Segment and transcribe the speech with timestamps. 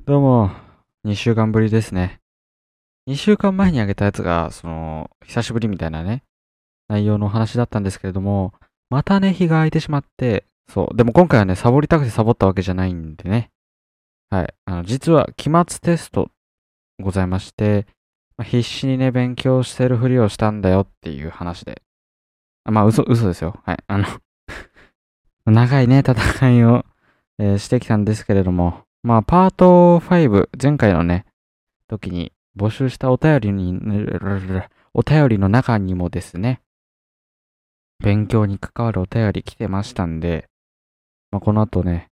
[0.00, 0.50] どうも、
[1.04, 2.20] 2週間ぶりですね。
[3.06, 6.24] 2週間前にあげたやつが、その、久しぶりみたいなね、
[6.88, 8.52] 内容の話だったんですけれども、
[8.90, 10.96] またね、日が空いてしまって、そう。
[10.96, 13.52] でも今回はね、サボりたくてサボったわけじゃないんでね。
[14.28, 14.54] はい。
[14.64, 16.30] あの、実は、期末テスト
[16.98, 17.86] ございまして、
[18.36, 21.80] まあ必死にね、勉強してるふりをしたんだよっていう話で。
[22.64, 23.60] あまあ、嘘、嘘ですよ。
[23.64, 23.78] はい。
[23.86, 24.06] あの、
[25.46, 26.84] 長いね、戦いを、
[27.38, 31.26] えーしてきたんですけれども、まあ、パート5、前回のね、
[31.88, 33.80] 時に募集したお便りに、
[34.94, 36.60] お便りの中にもですね、
[37.98, 40.46] 勉強に関わるお便り来てましたんで、
[41.32, 42.10] まあ、この後ね、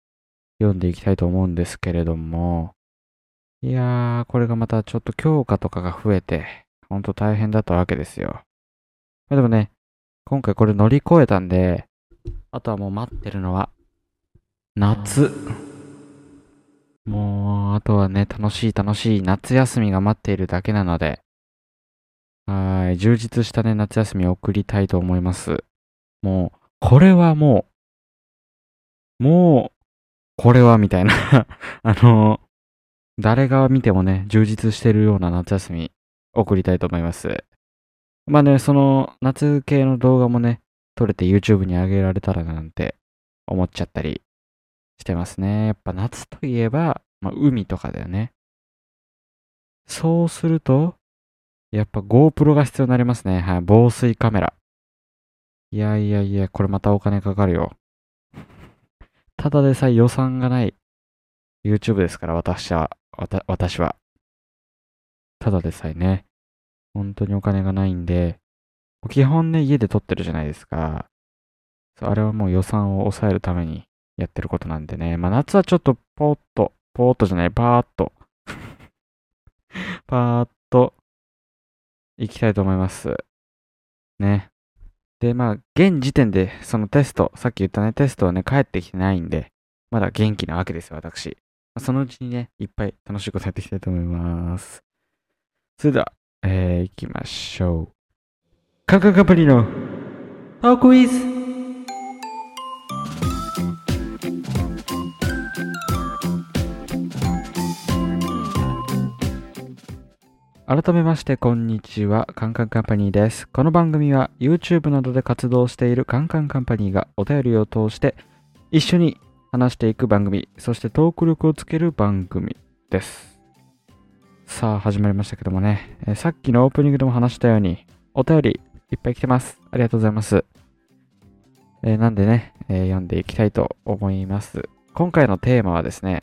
[0.58, 2.74] 読んでいきたいと思うんですけれども、
[3.62, 8.42] いやー、これがまたちょっと強化とかが増えて、ほんと大変だったわけですよ。
[9.30, 9.70] まあ、でもね、
[10.26, 11.86] 今回これ乗り越えたんで、
[12.50, 13.70] あとはもう待ってるのは、
[14.76, 15.73] 夏。
[17.06, 21.20] もう、あとはね、楽しい楽しい夏休みが待っているだけなので、
[22.46, 25.64] はい、充実したね、夏休みを送りたいと思います。
[26.22, 27.66] もう、これはも
[29.20, 29.84] う、もう、
[30.36, 31.14] これはみたいな、
[31.82, 32.40] あの、
[33.18, 35.92] 誰が見てもね、充実してるような夏休み
[36.34, 37.44] 送りたいと思います。
[38.26, 40.60] まあね、その夏系の動画もね、
[40.94, 42.96] 撮れて YouTube に上げられたらなんて
[43.46, 44.22] 思っちゃったり
[45.00, 45.66] してますね。
[45.66, 48.32] やっぱ夏といえば、まあ、海とかだよね。
[49.86, 50.96] そうすると、
[51.70, 53.40] やっぱ GoPro が必要になりますね。
[53.40, 53.60] はい。
[53.62, 54.54] 防水カメラ。
[55.70, 57.72] いやいやいや、これまたお金かかるよ。
[59.36, 60.74] ただでさえ予算がない
[61.64, 62.96] YouTube ですから、私は、
[63.28, 63.96] た私は。
[65.40, 66.26] ただでさえね、
[66.94, 68.38] 本当にお金がないんで、
[69.10, 71.06] 基本ね、家で撮ってるじゃないですか。
[72.00, 73.84] あれはもう予算を抑えるために
[74.16, 75.16] やってることなんでね。
[75.16, 78.12] まあ夏はちょっとポーっと、ポーっとじゃない、パーっと、
[80.06, 80.94] パーっと、
[82.16, 83.16] 行きたいと思います。
[84.18, 84.50] ね。
[85.20, 89.48] で、まあ、現時点で、そのテスト、さっき言ったね、テストはね、帰ってきてないんで、
[89.90, 91.36] まだ元気なわけですよ、私。
[91.78, 94.82] そのうちにね、いっぱい楽しいことやっていきたいと思います。
[95.78, 97.94] それでは、えー、行きましょう。
[98.86, 99.64] カンカンカンパニーの
[100.60, 101.33] トークウィズ
[110.82, 112.26] 改めまして、こんにちは。
[112.34, 113.46] カンカンカンパニーです。
[113.46, 118.16] この番組は YouTube などで活動しているカンカンカンパニーがお便りを通して
[118.72, 119.20] 一緒に
[119.52, 122.56] 話していく番組、そしてトーク力をつける番組
[122.90, 123.38] です。
[124.46, 128.60] さあ、始まりましたけどもね、えさっきのオープニングでも話したように、お便り
[128.90, 129.60] いっぱい来てます。
[129.70, 130.44] ありがとうございます。
[131.84, 134.68] えなんでね、えー読んでいきたいと思います。
[134.92, 136.22] 今回のテーマはですね、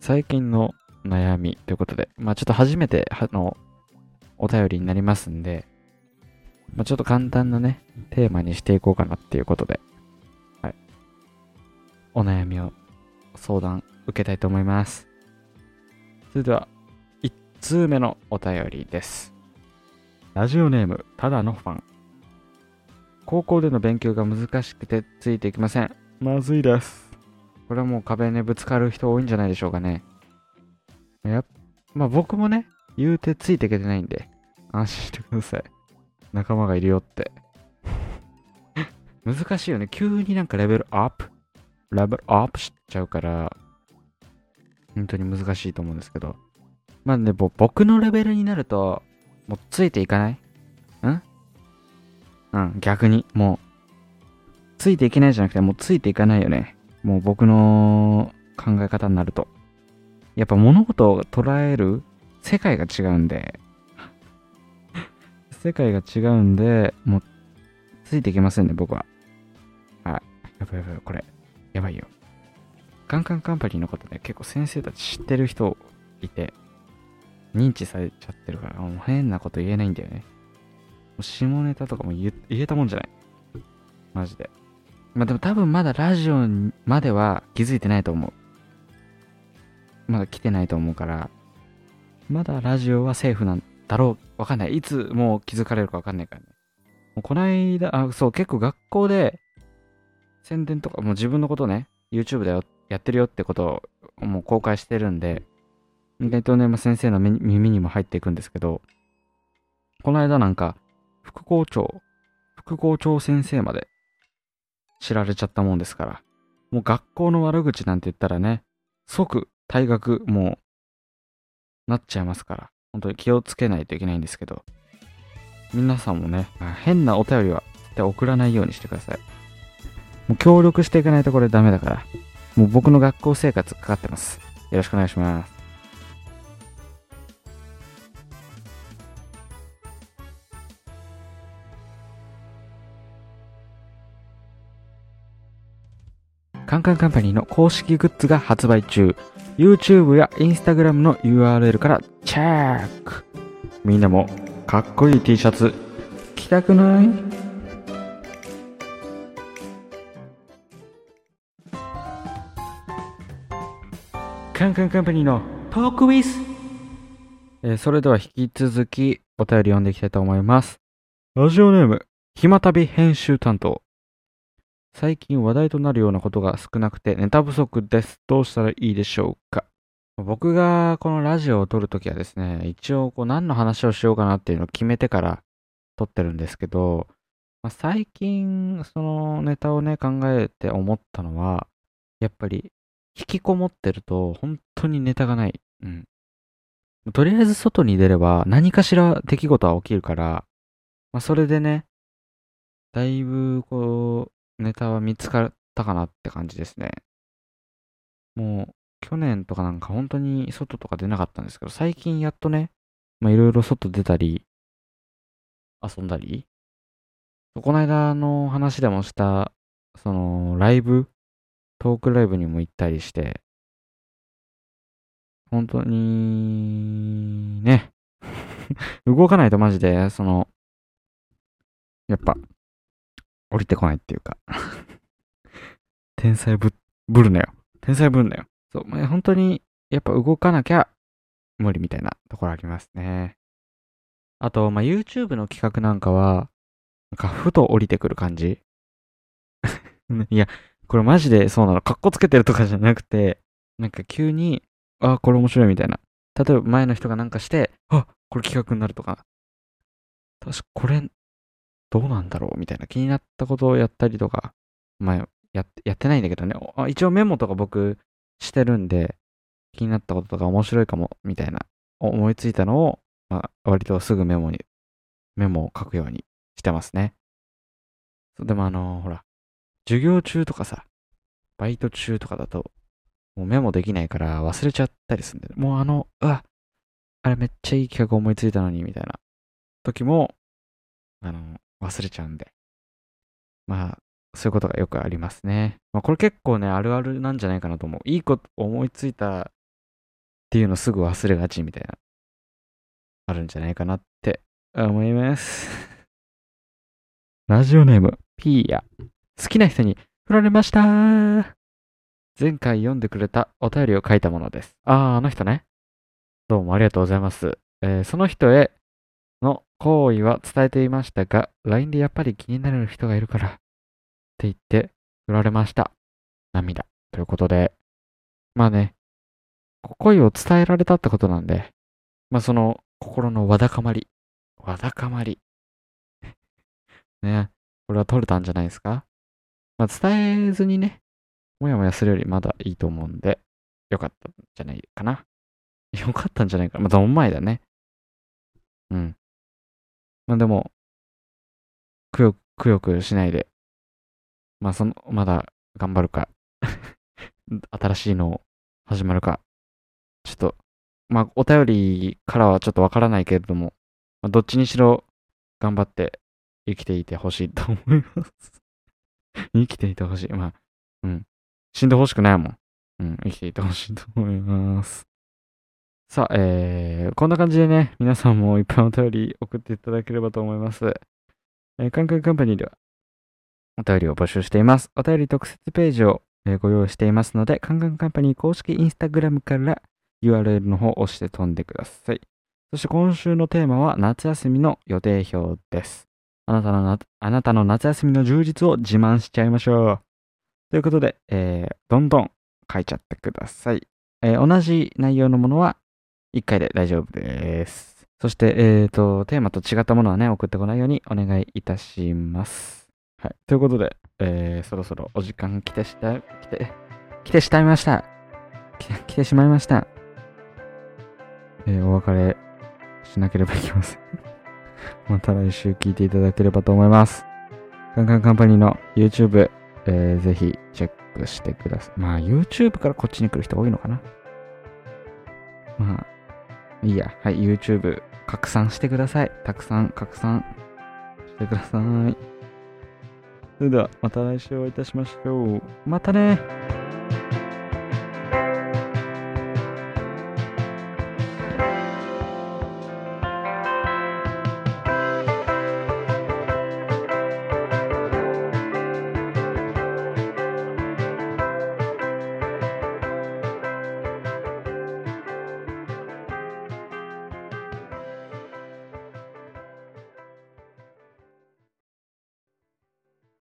[0.00, 0.74] 最近の
[1.04, 3.56] 悩みということで、まあちょっと初めてはの
[4.44, 5.66] お便りになりますんで、
[6.74, 9.80] まあちょっと簡単なね、テーマにしていこうかなっていうことで、
[10.60, 10.74] はい。
[12.12, 12.72] お悩みを
[13.36, 15.08] 相談受けたいと思います。
[16.32, 16.68] それでは、
[17.22, 19.32] 1通目のお便りです。
[20.34, 21.84] ラジオネーム、ただのファン。
[23.24, 25.96] 高校での勉強が難しくてついていきません。
[26.20, 27.10] まずいです。
[27.68, 30.04] これはもう壁にぶつかる人多いんじゃないでしょうかね。
[31.22, 31.44] やっ
[31.94, 32.66] まあ僕もね、
[32.96, 34.28] 言うてついていけてないんで、
[34.74, 35.64] 安心してください。
[36.32, 37.30] 仲間がいるよって。
[39.24, 39.86] 難しいよね。
[39.88, 41.30] 急になんかレベルアップ、
[41.92, 43.56] レベルアップしちゃうから、
[44.94, 46.34] 本当に難しいと思うんですけど。
[47.04, 49.02] まあね、ぼ僕のレベルになると、
[49.46, 50.32] もうついていかない？
[51.06, 51.22] ん？
[52.52, 53.66] うん、逆に、もう、
[54.78, 56.76] ついていけないじゃなくて、もうついていかないよね。
[57.02, 59.46] もう僕の考え方になると。
[60.34, 62.02] やっぱ物事を捉える
[62.42, 63.60] 世界が違うんで、
[65.64, 67.22] 世界が違うんで、もう、
[68.04, 69.06] ついていけませんね、僕は。
[70.04, 70.20] あ、
[70.60, 71.24] やばいやばい、これ、
[71.72, 72.06] やばいよ。
[73.08, 75.78] カンカンカンパニーのことね、結構先生たち知ってる人
[76.20, 76.52] いて、
[77.54, 80.16] 認知されちゃってるから、もう変なこと言えないんだよね。
[80.16, 83.08] もう下ネタとかも言えたもんじゃない。
[84.12, 84.50] マジで。
[85.14, 86.46] まあでも多分まだラジオ
[86.84, 88.32] までは気づいてないと思う。
[90.08, 91.30] まだ来てないと思うから、
[92.28, 93.62] まだラジオはセーフなん
[93.94, 94.40] だろう。
[94.40, 94.76] わかんない。
[94.76, 96.46] いつもう気づかれるかわかんないからね。
[97.14, 99.38] もうこないだ、あ、そう、結構学校で
[100.42, 103.84] 宣伝とか、もう自分のことね、YouTube だよ、やってるよってこと
[104.20, 105.44] をもう公開してるんで、
[106.20, 108.82] 意外とね、まあ、先生の耳にも入っていくんですけど、
[110.02, 110.76] この間なんか、
[111.22, 112.02] 副校長、
[112.56, 113.86] 副校長先生まで
[115.00, 116.22] 知られちゃったもんですから、
[116.72, 118.64] もう学校の悪口なんて言ったらね、
[119.06, 120.58] 即退学、も
[121.86, 124.62] うなっちゃいますから、本当に気をつけないといけないんですけど、
[125.72, 126.46] 皆さんもね、
[126.84, 129.18] 変なお便りは絶対送らないようにしてください。
[130.28, 132.04] もう協力していかないとこれダメだから、
[132.54, 134.38] もう僕の学校生活かかってます。
[134.70, 135.53] よろしくお願いします。
[146.74, 149.14] カンカンカンパニーの公式グッズが発売中。
[149.58, 153.24] YouTube や Instagram の URL からチェック
[153.84, 154.28] みんなも
[154.66, 155.72] かっこいい T シャツ
[156.34, 157.08] 着たくない？
[164.52, 166.40] カンカンカンパニーのトークウィス、
[167.62, 170.80] えーそれでは引き続きお便り読んでいきたいと思います。
[171.36, 172.04] ラジオネーム、
[172.34, 173.83] 暇旅編集担当。
[174.96, 178.20] 最近話題となるようなことが少なくてネタ不足です。
[178.28, 179.64] どうしたらいいでしょうか？
[180.16, 185.42] 僕がこのラジオを撮るときはですね、一応こう何の話をしようかなっていうのを決めてから
[185.96, 187.08] 撮ってるんですけど、
[187.64, 191.66] まあ、最近そのネタをね考えて思ったのは、
[192.20, 192.70] やっぱり
[193.18, 195.60] 引きこもってると本当にネタがない。
[195.82, 196.04] うん。
[197.12, 200.44] とりあえず外に出れば何かしら出来事は起きるから、
[201.12, 201.84] まあ、それでね、
[202.92, 206.92] だいぶこう、ネタは見つかったかなって感じですね。
[208.36, 212.70] もう、去年とかなんか本当に外とか出なかったんですけど、最近やっとね、
[213.20, 214.44] まあいろいろ外出たり、
[215.82, 216.46] 遊んだり、
[217.62, 219.52] この間の話でもした、
[220.02, 221.08] その、ライブ、
[221.78, 223.40] トークライブにも行ったりして、
[225.50, 227.92] 本当に、ね、
[229.06, 230.48] 動かないとマジで、その、
[232.08, 232.34] やっぱ、
[233.54, 234.36] 降りてこないっていうか
[236.16, 236.74] 天才ぶ、
[237.08, 237.52] ぶるなよ。
[237.80, 238.46] 天才ぶるなよ。
[238.72, 240.88] そう、まあ本当に、やっぱ動かなきゃ
[241.58, 243.36] 無理みたいなところありますね。
[244.38, 246.50] あと、まあ、YouTube の企画なんかは、
[247.10, 248.60] なんかふと降りてくる感じ
[250.30, 250.48] いや、
[250.86, 251.82] これマジでそうなの。
[251.82, 253.40] かっこつけてるとかじゃなくて、
[253.78, 254.62] なんか急に、
[255.00, 256.00] あ、これ面白いみたいな。
[256.34, 259.24] 例えば前の人がなんかして、あ、これ企画になるとか。
[260.40, 261.08] 確かこれ、
[261.94, 264.52] どうなんだろうみたいな気になったことをやったりとか、
[264.98, 266.56] まあ、やって、やってないんだけどね。
[266.88, 267.98] 一応メモとか僕
[268.40, 269.14] してるんで、
[269.72, 271.60] 気になったこととか面白いかも、みたいな、
[272.00, 274.58] 思いついたのを、まあ、割とすぐメモに、
[275.36, 276.24] メモを書くように
[276.58, 277.14] してますね。
[278.40, 279.22] でもあのほら、
[279.86, 280.86] 授業中とかさ、
[281.58, 282.72] バイト中とかだと、
[283.36, 286.44] もうメモできないから忘れちゃったりするんで、もうあの、うわ、
[287.22, 289.20] あれめっちゃいい企画思いついたのに、みたいな
[289.84, 290.34] 時も、
[291.20, 292.52] あの、忘れちゃうんで。
[293.66, 293.98] まあ、
[294.34, 295.76] そういうことがよくありますね。
[295.92, 298.00] まあ、これ結構ね、あるあるなんじゃないかなと思う。
[298.04, 299.44] いいこと思いついたっ
[300.50, 301.94] ていうのすぐ忘れがちみたいな、
[303.26, 304.40] あるんじゃないかなって
[304.74, 305.68] 思います。
[307.48, 308.84] ラジオネーム、ピーヤ。
[309.40, 310.82] 好きな人に振られました
[312.38, 314.76] 前回読んでくれたお便りを書いたものです。
[314.84, 315.64] ああ、あの人ね。
[316.48, 317.58] どうもありがとうございます。
[317.82, 318.72] えーその人へ
[319.78, 323.50] 好意は伝えていましたが、LINE でやっぱり気になる人がいるから、っ
[324.38, 324.92] て言って
[325.26, 325.90] 振られました。
[326.52, 326.86] 涙。
[327.12, 327.72] ということで、
[328.54, 328.94] まあね、
[329.82, 331.70] 恋を伝えられたってことなんで、
[332.30, 334.08] まあその心のわだかまり。
[334.56, 335.38] わだかまり。
[337.22, 337.50] ね、
[337.86, 339.04] これは取れたんじゃないですか？
[339.78, 341.02] まあ伝えずにね、
[341.60, 343.40] もやもやするよりまだいいと思うんで、
[343.90, 345.24] よかったんじゃないかな。
[345.92, 346.82] よかったんじゃないかな。
[346.84, 347.60] まあ、どんまいだね。
[348.90, 349.16] うん。
[350.26, 350.70] まあでも、
[352.12, 353.46] くよくよくしないで、
[354.60, 356.28] まあその、まだ頑張るか、
[357.70, 358.40] 新しいのを
[358.86, 359.40] 始まるか、
[360.24, 360.56] ちょっと、
[361.08, 363.74] まあお便りからはちょっとわからないけれども、
[364.22, 365.04] まあ、どっちにしろ
[365.60, 366.18] 頑張って
[366.66, 368.62] 生きていてほしいと思います。
[369.52, 370.32] 生きていてほしい。
[370.32, 370.54] まあ、
[371.02, 371.26] うん。
[371.74, 372.58] 死んでほしくないもん。
[373.00, 375.06] うん、生きていてほしいと思います。
[376.14, 380.94] さあ、えー、こんな感じでね、皆さんもいっぱいお便り送っていただければと思います。
[381.80, 382.70] えー、カンカンカンパニーでは
[383.76, 384.92] お便りを募集しています。
[384.94, 389.82] お便り特設ページを、えーご用意していますので、カンカンカンパニー公式インスタグラムから
[390.22, 392.20] URL の方を押して飛んでください。
[392.70, 396.06] そして今週のテーマは夏休みの予定表です。
[396.46, 400.00] あなたのなあなたの夏休みの充実を自慢しちゃいましょう。
[400.70, 402.30] ということで、えーどんどん
[402.72, 403.88] 書いちゃってください。
[404.22, 405.76] えー同じ内容のものは
[406.34, 408.06] 1回で大丈夫です。
[408.20, 412.88] そして、えっ、と、テーマと違ったものはね、送ってこないようにお願いいたします。
[413.22, 413.36] はい。
[413.46, 416.72] ということで、えーそろそろお時間来てした、来て、
[417.22, 418.04] 来てしまいました。
[418.78, 419.86] 来て来てしまいました。
[421.66, 422.36] えーお別れ
[423.04, 424.00] しなければいけません。
[425.08, 427.24] また来週聞いていただければと思います。
[427.94, 429.50] カンカンカンパニーの YouTube、
[429.86, 432.00] えーぜひチェックしてください。
[432.00, 434.00] まあ YouTube からこっちに来る人多いのかな。
[435.78, 436.13] まあ、
[436.84, 437.12] いいや。
[437.22, 439.32] はい、YouTube 拡散してください。
[439.44, 440.44] たくさん拡散
[441.26, 442.16] してください。
[443.58, 445.62] それではまた来週お会いいたしましょう。
[445.86, 446.73] またね